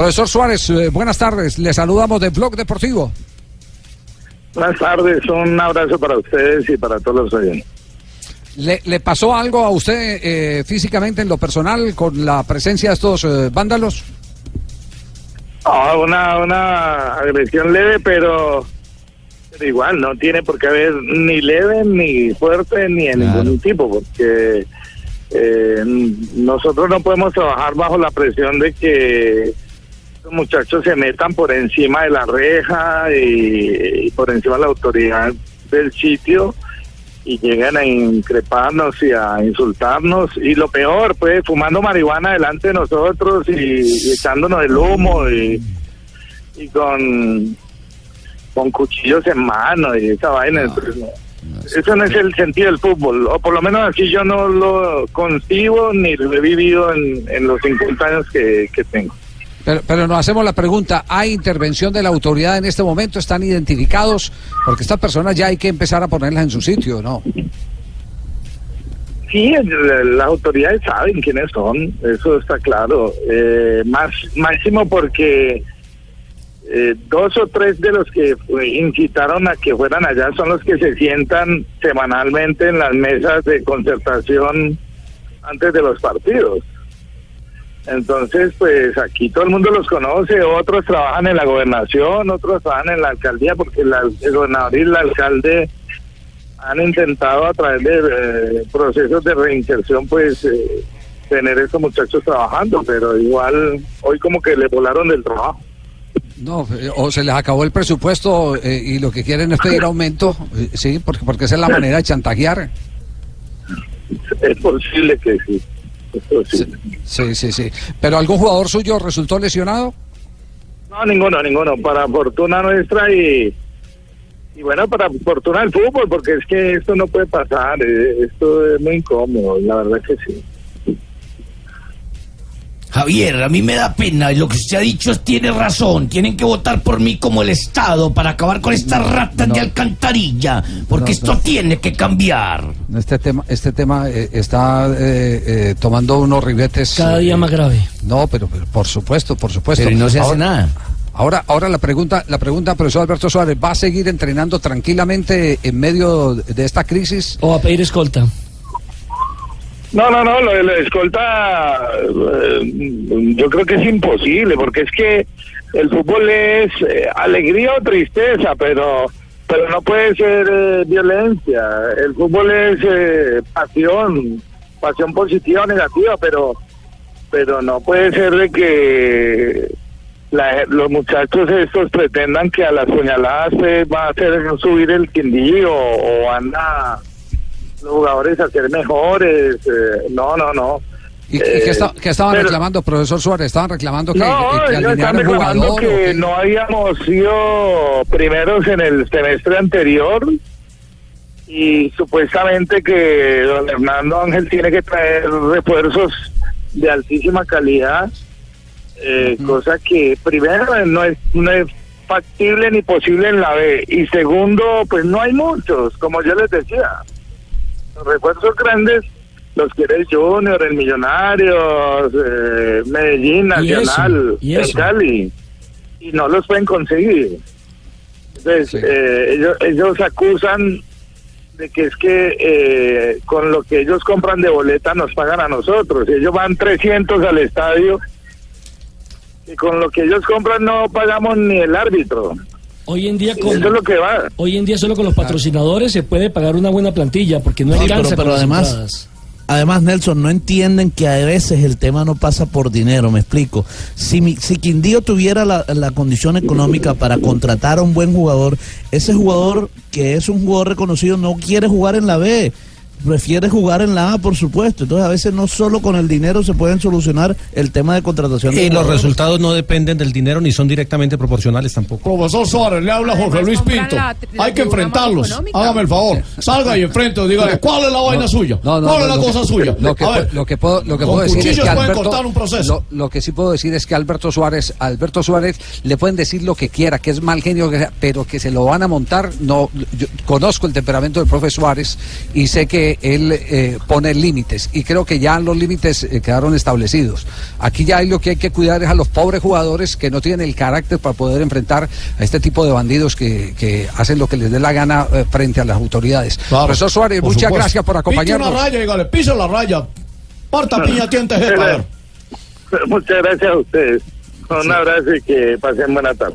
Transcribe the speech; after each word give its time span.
Profesor 0.00 0.26
Suárez, 0.26 0.70
eh, 0.70 0.88
buenas 0.88 1.18
tardes. 1.18 1.58
Le 1.58 1.74
saludamos 1.74 2.18
de 2.22 2.30
Blog 2.30 2.56
Deportivo. 2.56 3.12
Buenas 4.54 4.78
tardes, 4.78 5.22
un 5.28 5.60
abrazo 5.60 5.98
para 5.98 6.16
ustedes 6.16 6.66
y 6.70 6.76
para 6.78 6.98
todos 7.00 7.24
los 7.24 7.34
oyentes. 7.34 7.66
¿Le, 8.56 8.80
¿Le, 8.86 8.98
pasó 9.00 9.36
algo 9.36 9.62
a 9.62 9.68
usted 9.68 10.18
eh, 10.22 10.64
físicamente 10.64 11.20
en 11.20 11.28
lo 11.28 11.36
personal 11.36 11.94
con 11.94 12.24
la 12.24 12.42
presencia 12.44 12.88
de 12.88 12.94
estos 12.94 13.24
eh, 13.24 13.50
vándalos? 13.52 14.02
Oh, 15.66 16.02
una, 16.02 16.38
una 16.38 17.16
agresión 17.16 17.70
leve, 17.70 18.00
pero, 18.00 18.64
pero, 19.50 19.66
igual 19.66 20.00
no 20.00 20.16
tiene 20.16 20.42
por 20.42 20.58
qué 20.58 20.68
haber 20.68 20.94
ni 20.94 21.42
leve, 21.42 21.84
ni 21.84 22.30
fuerte, 22.30 22.88
ni 22.88 23.08
en 23.08 23.20
claro. 23.20 23.44
ningún 23.44 23.58
tipo, 23.58 23.90
porque 23.90 24.66
eh, 25.28 25.82
nosotros 25.84 26.88
no 26.88 27.00
podemos 27.00 27.34
trabajar 27.34 27.74
bajo 27.74 27.98
la 27.98 28.10
presión 28.10 28.58
de 28.60 28.72
que 28.72 29.52
los 30.24 30.32
muchachos 30.32 30.84
se 30.84 30.94
metan 30.96 31.34
por 31.34 31.52
encima 31.52 32.04
de 32.04 32.10
la 32.10 32.26
reja 32.26 33.06
y, 33.14 34.06
y 34.06 34.10
por 34.10 34.30
encima 34.30 34.56
de 34.56 34.60
la 34.60 34.66
autoridad 34.66 35.32
del 35.70 35.92
sitio 35.92 36.54
y 37.24 37.38
llegan 37.38 37.76
a 37.76 37.84
increparnos 37.84 39.02
y 39.02 39.12
a 39.12 39.42
insultarnos. 39.42 40.30
Y 40.36 40.54
lo 40.54 40.68
peor 40.68 41.14
pues 41.16 41.42
fumando 41.44 41.82
marihuana 41.82 42.32
delante 42.32 42.68
de 42.68 42.74
nosotros 42.74 43.48
y, 43.48 44.08
y 44.08 44.12
echándonos 44.12 44.64
el 44.64 44.76
humo 44.76 45.28
y, 45.28 45.60
y 46.56 46.68
con 46.68 47.56
con 48.52 48.70
cuchillos 48.72 49.24
en 49.26 49.38
mano 49.38 49.96
y 49.96 50.10
esa 50.10 50.30
vaina. 50.30 50.64
No, 50.64 50.74
pues, 50.74 50.96
no, 50.96 51.06
eso 51.64 51.96
no 51.96 52.04
es 52.04 52.14
el 52.14 52.34
sentido 52.34 52.66
del 52.66 52.78
fútbol 52.78 53.26
o 53.26 53.38
por 53.38 53.54
lo 53.54 53.62
menos 53.62 53.88
así 53.88 54.10
yo 54.10 54.22
no 54.24 54.48
lo 54.48 55.06
concibo 55.12 55.92
ni 55.92 56.14
lo 56.16 56.32
he 56.34 56.40
vivido 56.40 56.92
en, 56.92 57.24
en 57.30 57.46
los 57.46 57.60
50 57.62 58.04
años 58.04 58.30
que, 58.30 58.68
que 58.74 58.84
tengo 58.84 59.14
pero, 59.64 59.80
pero, 59.86 60.06
nos 60.06 60.18
hacemos 60.18 60.44
la 60.44 60.52
pregunta, 60.52 61.04
¿hay 61.08 61.32
intervención 61.32 61.92
de 61.92 62.02
la 62.02 62.08
autoridad 62.08 62.58
en 62.58 62.64
este 62.64 62.82
momento? 62.82 63.18
¿Están 63.18 63.42
identificados? 63.42 64.32
Porque 64.64 64.82
estas 64.82 64.98
personas 64.98 65.34
ya 65.36 65.46
hay 65.46 65.56
que 65.56 65.68
empezar 65.68 66.02
a 66.02 66.08
ponerlas 66.08 66.44
en 66.44 66.50
su 66.50 66.60
sitio, 66.60 67.02
¿no? 67.02 67.22
Sí, 69.30 69.54
las 69.62 70.26
autoridades 70.26 70.80
saben 70.82 71.20
quiénes 71.20 71.50
son, 71.52 71.94
eso 72.02 72.38
está 72.38 72.58
claro. 72.58 73.12
Eh, 73.30 73.82
más 73.86 74.10
Máximo 74.34 74.88
porque 74.88 75.62
eh, 76.68 76.94
dos 77.08 77.36
o 77.36 77.46
tres 77.46 77.80
de 77.80 77.92
los 77.92 78.10
que 78.10 78.34
incitaron 78.64 79.46
a 79.46 79.54
que 79.56 79.74
fueran 79.74 80.04
allá 80.04 80.30
son 80.36 80.48
los 80.48 80.62
que 80.62 80.78
se 80.78 80.94
sientan 80.94 81.64
semanalmente 81.80 82.68
en 82.68 82.78
las 82.78 82.92
mesas 82.92 83.44
de 83.44 83.62
concertación 83.62 84.76
antes 85.42 85.72
de 85.72 85.82
los 85.82 86.00
partidos. 86.00 86.58
Entonces, 87.86 88.52
pues 88.58 88.96
aquí 88.98 89.30
todo 89.30 89.44
el 89.44 89.50
mundo 89.50 89.70
los 89.70 89.86
conoce, 89.86 90.40
otros 90.42 90.84
trabajan 90.84 91.26
en 91.26 91.36
la 91.36 91.44
gobernación, 91.44 92.30
otros 92.30 92.62
trabajan 92.62 92.90
en 92.90 93.00
la 93.00 93.08
alcaldía, 93.08 93.54
porque 93.54 93.84
la, 93.84 94.02
el 94.20 94.34
gobernador 94.34 94.76
y 94.76 94.82
el 94.82 94.96
alcalde 94.96 95.70
han 96.58 96.80
intentado 96.80 97.46
a 97.46 97.54
través 97.54 97.82
de 97.82 97.98
eh, 97.98 98.62
procesos 98.70 99.24
de 99.24 99.34
reinserción, 99.34 100.06
pues, 100.06 100.44
eh, 100.44 100.84
tener 101.28 101.58
estos 101.58 101.80
muchachos 101.80 102.22
trabajando, 102.22 102.82
pero 102.86 103.16
igual 103.16 103.80
hoy 104.02 104.18
como 104.18 104.40
que 104.42 104.56
le 104.56 104.68
volaron 104.68 105.08
del 105.08 105.24
trabajo. 105.24 105.60
No, 106.36 106.66
o 106.96 107.10
se 107.10 107.22
les 107.22 107.34
acabó 107.34 107.64
el 107.64 107.70
presupuesto 107.70 108.56
eh, 108.56 108.82
y 108.84 108.98
lo 108.98 109.10
que 109.10 109.24
quieren 109.24 109.52
es 109.52 109.58
pedir 109.58 109.82
aumento, 109.84 110.36
sí, 110.74 110.98
porque, 110.98 111.24
porque 111.24 111.44
esa 111.44 111.54
es 111.54 111.60
la 111.60 111.68
manera 111.68 111.96
de 111.98 112.02
chantajear. 112.02 112.70
Es 114.40 114.58
posible 114.58 115.16
que 115.18 115.36
sí. 115.46 115.62
Sí, 117.04 117.34
sí, 117.34 117.52
sí. 117.52 117.70
¿Pero 118.00 118.18
algún 118.18 118.38
jugador 118.38 118.68
suyo 118.68 118.98
resultó 118.98 119.38
lesionado? 119.38 119.94
No, 120.88 121.04
ninguno, 121.06 121.42
ninguno. 121.42 121.76
Para 121.76 122.06
fortuna 122.08 122.62
nuestra 122.62 123.12
y, 123.12 123.54
y 124.56 124.62
bueno, 124.62 124.88
para 124.88 125.08
fortuna 125.24 125.60
del 125.60 125.72
fútbol, 125.72 126.08
porque 126.08 126.34
es 126.34 126.46
que 126.46 126.72
esto 126.72 126.94
no 126.96 127.06
puede 127.06 127.26
pasar. 127.26 127.80
Esto 127.82 128.74
es 128.74 128.80
muy 128.80 128.96
incómodo, 128.96 129.58
la 129.60 129.76
verdad 129.76 130.00
que 130.06 130.16
sí. 130.26 130.44
Javier, 132.90 133.42
a 133.42 133.48
mí 133.48 133.62
me 133.62 133.74
da 133.76 133.94
pena, 133.94 134.32
lo 134.32 134.48
que 134.48 134.56
usted 134.56 134.78
ha 134.78 134.80
dicho 134.80 135.14
tiene 135.20 135.52
razón, 135.52 136.08
tienen 136.08 136.36
que 136.36 136.44
votar 136.44 136.82
por 136.82 136.98
mí 136.98 137.18
como 137.18 137.42
el 137.42 137.50
Estado 137.50 138.12
para 138.12 138.30
acabar 138.30 138.60
con 138.60 138.72
estas 138.72 139.08
ratas 139.08 139.46
no, 139.46 139.54
de 139.54 139.60
alcantarilla, 139.60 140.62
porque 140.88 141.10
no, 141.10 141.14
esto 141.14 141.34
no. 141.34 141.40
tiene 141.40 141.78
que 141.78 141.92
cambiar. 141.92 142.64
Este 142.94 143.18
tema, 143.18 143.44
este 143.46 143.72
tema 143.72 144.08
eh, 144.10 144.28
está 144.32 144.88
eh, 144.88 144.94
eh, 144.98 145.74
tomando 145.78 146.18
unos 146.18 146.42
ribetes. 146.42 146.94
Cada 146.96 147.18
día 147.18 147.36
más 147.36 147.50
grave. 147.50 147.80
No, 148.02 148.26
pero, 148.26 148.48
pero, 148.48 148.66
por 148.66 148.86
supuesto, 148.88 149.36
por 149.36 149.52
supuesto. 149.52 149.84
Pero 149.84 149.96
no 149.96 150.10
se 150.10 150.18
hace 150.18 150.28
ahora, 150.28 150.38
nada. 150.38 150.68
Ahora, 151.12 151.44
ahora 151.46 151.68
la 151.68 151.78
pregunta, 151.78 152.24
la 152.28 152.38
pregunta, 152.38 152.74
profesor 152.74 153.02
Alberto 153.02 153.30
Suárez, 153.30 153.56
¿va 153.62 153.70
a 153.70 153.74
seguir 153.74 154.08
entrenando 154.08 154.58
tranquilamente 154.58 155.60
en 155.62 155.78
medio 155.78 156.34
de 156.34 156.64
esta 156.64 156.84
crisis? 156.84 157.38
¿O 157.40 157.54
a 157.54 157.60
pedir 157.60 157.80
escolta? 157.80 158.26
No, 159.92 160.08
no, 160.08 160.22
no, 160.22 160.40
lo 160.40 160.52
de 160.52 160.62
la 160.62 160.74
escolta 160.74 161.80
eh, 161.98 162.60
yo 163.34 163.50
creo 163.50 163.66
que 163.66 163.74
es 163.74 163.86
imposible, 163.86 164.54
porque 164.54 164.82
es 164.82 164.90
que 164.92 165.26
el 165.74 165.90
fútbol 165.90 166.30
es 166.30 166.70
eh, 166.88 167.08
alegría 167.14 167.74
o 167.76 167.82
tristeza, 167.82 168.54
pero 168.56 169.06
pero 169.48 169.68
no 169.68 169.82
puede 169.82 170.14
ser 170.14 170.48
eh, 170.48 170.84
violencia. 170.86 171.68
El 171.96 172.14
fútbol 172.14 172.52
es 172.52 173.42
pasión, 173.52 174.40
pasión 174.80 175.12
positiva 175.12 175.62
o 175.62 175.66
negativa, 175.66 176.16
pero 176.18 176.54
pero 177.32 177.60
no 177.60 177.80
puede 177.80 178.12
ser 178.12 178.32
de 178.32 178.50
que 178.50 179.74
la, 180.30 180.64
los 180.66 180.88
muchachos 180.88 181.50
estos 181.50 181.90
pretendan 181.90 182.48
que 182.50 182.64
a 182.64 182.70
las 182.70 182.86
puñaladas 182.86 183.54
va 183.92 184.06
a 184.06 184.10
hacer 184.10 184.40
subir 184.58 184.88
el 184.92 185.10
quindío 185.10 185.74
o, 185.74 186.26
o 186.26 186.30
anda 186.30 187.00
los 187.82 187.92
jugadores 187.92 188.38
a 188.40 188.48
ser 188.48 188.68
mejores. 188.70 189.56
Eh, 189.66 190.06
no, 190.10 190.36
no, 190.36 190.52
no. 190.52 190.80
¿Y, 191.30 191.36
eh, 191.38 191.62
qué, 191.64 191.70
está, 191.70 191.92
qué, 192.00 192.10
estaban 192.10 192.32
pero, 192.32 192.44
reclamando, 192.44 192.82
profesor 192.82 193.20
Suárez? 193.20 193.46
¿Estaban 193.46 193.70
reclamando 193.70 194.12
que, 194.12 194.18
no, 194.18 194.50
que, 194.66 194.70
que 194.70 194.76
alinearan 194.76 195.16
reclamando 195.16 195.66
jugador, 195.68 195.80
que 195.80 196.14
no 196.14 196.34
habíamos 196.34 196.98
sido 197.00 198.02
primeros 198.10 198.66
en 198.66 198.80
el 198.80 199.08
semestre 199.08 199.56
anterior 199.56 200.26
y 201.46 201.90
supuestamente 201.96 202.82
que 202.82 203.42
don 203.42 203.68
Hernando 203.68 204.22
Ángel 204.22 204.48
tiene 204.48 204.70
que 204.70 204.82
traer 204.82 205.30
refuerzos 205.30 206.12
de 206.72 206.90
altísima 206.90 207.44
calidad, 207.44 208.10
eh, 208.96 209.36
uh 209.38 209.42
-huh. 209.42 209.46
cosa 209.46 209.78
que 209.78 210.18
primero 210.22 210.84
no 210.86 211.04
es, 211.04 211.18
no 211.32 211.50
es 211.50 211.66
factible 212.06 212.70
ni 212.72 212.82
posible 212.82 213.28
en 213.28 213.40
la 213.40 213.54
B 213.54 213.84
y 213.86 214.06
segundo, 214.08 214.64
pues 214.88 215.04
no 215.04 215.20
hay 215.20 215.32
muchos, 215.32 215.96
como 215.98 216.22
yo 216.22 216.34
les 216.34 216.50
decía 216.50 216.88
refuerzos 218.06 218.54
grandes 218.56 219.04
los 219.56 219.72
quiere 219.74 219.96
el 219.96 220.06
Junior, 220.06 220.62
el 220.62 220.74
Millonarios, 220.74 222.12
eh, 222.14 222.82
Medellín, 222.86 223.48
Nacional, 223.48 224.38
¿Y 224.40 224.54
eso? 224.54 224.62
¿Y 224.62 224.68
eso? 224.70 224.78
Cali, 224.78 225.32
y 226.00 226.12
no 226.12 226.28
los 226.28 226.46
pueden 226.46 226.64
conseguir. 226.64 227.38
Entonces, 228.36 228.70
sí. 228.70 228.78
eh, 228.80 229.34
ellos, 229.34 229.56
ellos 229.60 230.00
acusan 230.00 230.80
de 231.60 231.68
que 231.68 231.82
es 231.82 231.96
que 231.96 232.36
eh, 232.40 233.20
con 233.26 233.52
lo 233.52 233.62
que 233.62 233.80
ellos 233.80 234.02
compran 234.02 234.40
de 234.40 234.48
boleta 234.48 234.94
nos 234.94 235.12
pagan 235.14 235.40
a 235.40 235.48
nosotros. 235.48 236.08
Ellos 236.08 236.32
van 236.32 236.56
300 236.56 237.22
al 237.22 237.38
estadio 237.38 238.00
y 239.46 239.54
con 239.56 239.78
lo 239.78 239.90
que 239.90 240.04
ellos 240.04 240.24
compran 240.24 240.64
no 240.64 240.88
pagamos 240.88 241.36
ni 241.36 241.58
el 241.58 241.76
árbitro. 241.76 242.34
Hoy 242.90 243.06
en 243.06 243.18
día 243.18 243.36
con, 243.36 243.56
Eso 243.56 243.68
es 243.68 243.72
lo 243.72 243.82
que 243.82 243.96
va. 243.98 244.24
Hoy 244.34 244.56
en 244.56 244.64
día 244.64 244.76
solo 244.76 244.96
con 244.96 245.04
los 245.04 245.14
patrocinadores 245.14 245.92
se 245.92 246.02
puede 246.02 246.28
pagar 246.28 246.56
una 246.56 246.70
buena 246.70 246.90
plantilla 246.90 247.38
porque 247.38 247.64
no 247.64 247.74
alcanza 247.74 248.10
sí, 248.10 248.14
pero, 248.16 248.24
pero 248.24 248.34
además 248.34 248.68
entradas. 248.68 249.08
Además, 249.46 249.82
Nelson, 249.82 250.22
no 250.22 250.30
entienden 250.30 250.92
que 250.92 251.08
a 251.08 251.24
veces 251.24 251.64
el 251.64 251.76
tema 251.76 252.04
no 252.04 252.14
pasa 252.14 252.46
por 252.46 252.70
dinero, 252.70 253.10
me 253.10 253.18
explico. 253.18 253.64
Si, 253.96 254.20
mi, 254.20 254.36
si 254.36 254.56
Quindío 254.56 255.02
tuviera 255.02 255.44
la, 255.44 255.64
la, 255.66 255.90
condición 255.90 256.36
económica 256.36 256.94
para 256.94 257.18
contratar 257.18 257.80
a 257.80 257.82
un 257.82 257.92
buen 257.92 258.12
jugador, 258.12 258.56
ese 258.92 259.12
jugador 259.12 259.68
que 259.90 260.14
es 260.14 260.28
un 260.28 260.44
jugador 260.44 260.68
reconocido 260.68 261.16
no 261.16 261.34
quiere 261.34 261.66
jugar 261.66 261.96
en 261.96 262.06
la 262.06 262.16
B 262.16 262.52
prefiere 263.04 263.48
jugar 263.48 263.82
en 263.82 263.94
la 263.94 264.12
A, 264.12 264.18
por 264.18 264.36
supuesto. 264.36 264.84
Entonces, 264.84 265.06
a 265.06 265.08
veces 265.08 265.32
no 265.32 265.46
solo 265.46 265.80
con 265.80 265.96
el 265.96 266.08
dinero 266.08 266.42
se 266.42 266.54
pueden 266.54 266.80
solucionar 266.80 267.36
el 267.52 267.70
tema 267.72 267.94
de 267.94 268.02
contratación. 268.02 268.54
De 268.54 268.64
y 268.64 268.70
los 268.70 268.86
resultados 268.86 269.40
no 269.40 269.52
dependen 269.52 269.98
del 269.98 270.12
dinero 270.12 270.40
ni 270.40 270.52
son 270.52 270.68
directamente 270.68 271.18
proporcionales 271.18 271.72
tampoco. 271.72 272.02
Profesor 272.02 272.46
Suárez, 272.46 272.82
le 272.82 272.90
habla 272.90 273.16
Jorge 273.16 273.42
Luis 273.42 273.60
Pinto. 273.62 273.96
Hay 274.38 274.52
que 274.52 274.62
enfrentarlos. 274.62 275.30
Hágame 275.52 275.80
el 275.82 275.88
favor. 275.88 276.22
Salga 276.38 276.76
y 276.76 276.82
enfrente, 276.82 277.26
dígale, 277.26 277.58
¿cuál 277.58 277.84
es 277.84 277.92
la 277.92 278.00
vaina 278.00 278.28
suya? 278.28 278.58
No, 278.62 278.80
no, 278.80 278.88
¿Cuál 278.88 279.02
es 279.02 279.08
la 279.08 279.16
lo 279.16 279.22
cosa 279.22 279.40
que, 279.40 279.46
suya? 279.46 279.76
Lo 279.78 279.94
que, 279.94 280.04
ver, 280.04 280.34
lo 280.34 280.46
que 280.46 280.56
puedo, 280.56 280.82
lo 280.84 280.98
que 280.98 281.06
puedo 281.06 281.20
decir 281.20 281.46
es 281.46 281.60
que 281.60 281.68
Alberto, 281.68 282.20
un 282.20 282.34
proceso. 282.34 282.84
Lo, 282.90 282.96
lo, 282.96 283.10
que 283.10 283.20
sí 283.20 283.32
puedo 283.32 283.52
decir 283.52 283.74
es 283.74 283.86
que 283.86 283.94
Alberto 283.94 284.30
Suárez, 284.30 284.74
Alberto 284.78 285.22
Suárez 285.22 285.58
le 285.82 285.96
pueden 285.96 286.16
decir 286.16 286.42
lo 286.42 286.54
que 286.54 286.68
quiera, 286.68 286.98
que 286.98 287.10
es 287.10 287.22
mal 287.22 287.42
genio, 287.42 287.70
pero 288.00 288.24
que 288.24 288.38
se 288.38 288.50
lo 288.50 288.64
van 288.64 288.82
a 288.82 288.88
montar. 288.88 289.30
No, 289.40 289.70
yo 289.96 290.06
conozco 290.26 290.66
el 290.66 290.72
temperamento 290.72 291.20
del 291.20 291.28
profe 291.28 291.50
Suárez 291.50 291.98
y 292.34 292.46
sé 292.46 292.66
que 292.66 292.89
que 292.96 293.14
él 293.14 293.32
eh, 293.32 293.78
pone 293.86 294.14
límites 294.14 294.70
y 294.72 294.84
creo 294.84 295.04
que 295.04 295.18
ya 295.18 295.38
los 295.40 295.56
límites 295.56 296.04
eh, 296.04 296.20
quedaron 296.20 296.54
establecidos. 296.54 297.26
Aquí 297.58 297.84
ya 297.84 298.02
lo 298.02 298.18
que 298.18 298.30
hay 298.30 298.36
que 298.36 298.50
cuidar 298.50 298.82
es 298.82 298.88
a 298.88 298.94
los 298.94 299.08
pobres 299.08 299.40
jugadores 299.42 299.96
que 299.96 300.10
no 300.10 300.20
tienen 300.20 300.46
el 300.48 300.54
carácter 300.54 300.98
para 300.98 301.12
poder 301.12 301.42
enfrentar 301.42 301.88
a 302.18 302.24
este 302.24 302.40
tipo 302.40 302.64
de 302.64 302.72
bandidos 302.72 303.16
que, 303.16 303.54
que 303.58 303.88
hacen 303.96 304.18
lo 304.18 304.26
que 304.26 304.36
les 304.36 304.50
dé 304.50 304.60
la 304.60 304.72
gana 304.72 305.06
eh, 305.12 305.24
frente 305.30 305.60
a 305.60 305.64
las 305.64 305.76
autoridades. 305.76 306.38
Claro, 306.48 306.66
Profesor 306.66 306.90
Suárez, 306.90 307.20
por 307.20 307.28
muchas 307.28 307.42
supuesto. 307.48 307.56
gracias 307.62 307.84
por 307.84 307.94
Pise 307.94 308.00
acompañarnos. 308.00 308.48
una 308.50 308.60
raya, 308.60 308.78
dígale, 308.80 309.04
pise 309.06 309.34
la 309.34 309.46
raya. 309.46 309.86
Parta 310.50 310.82
piña, 310.82 311.08
tiente. 311.08 311.36
Muchas 312.86 313.18
gracias 313.22 313.50
a 313.52 313.56
ustedes. 313.58 314.02
Un 314.48 314.72
abrazo 314.72 315.14
y 315.14 315.22
que 315.22 315.56
pasen 315.60 315.94
buena 315.94 316.12
tarde. 316.14 316.34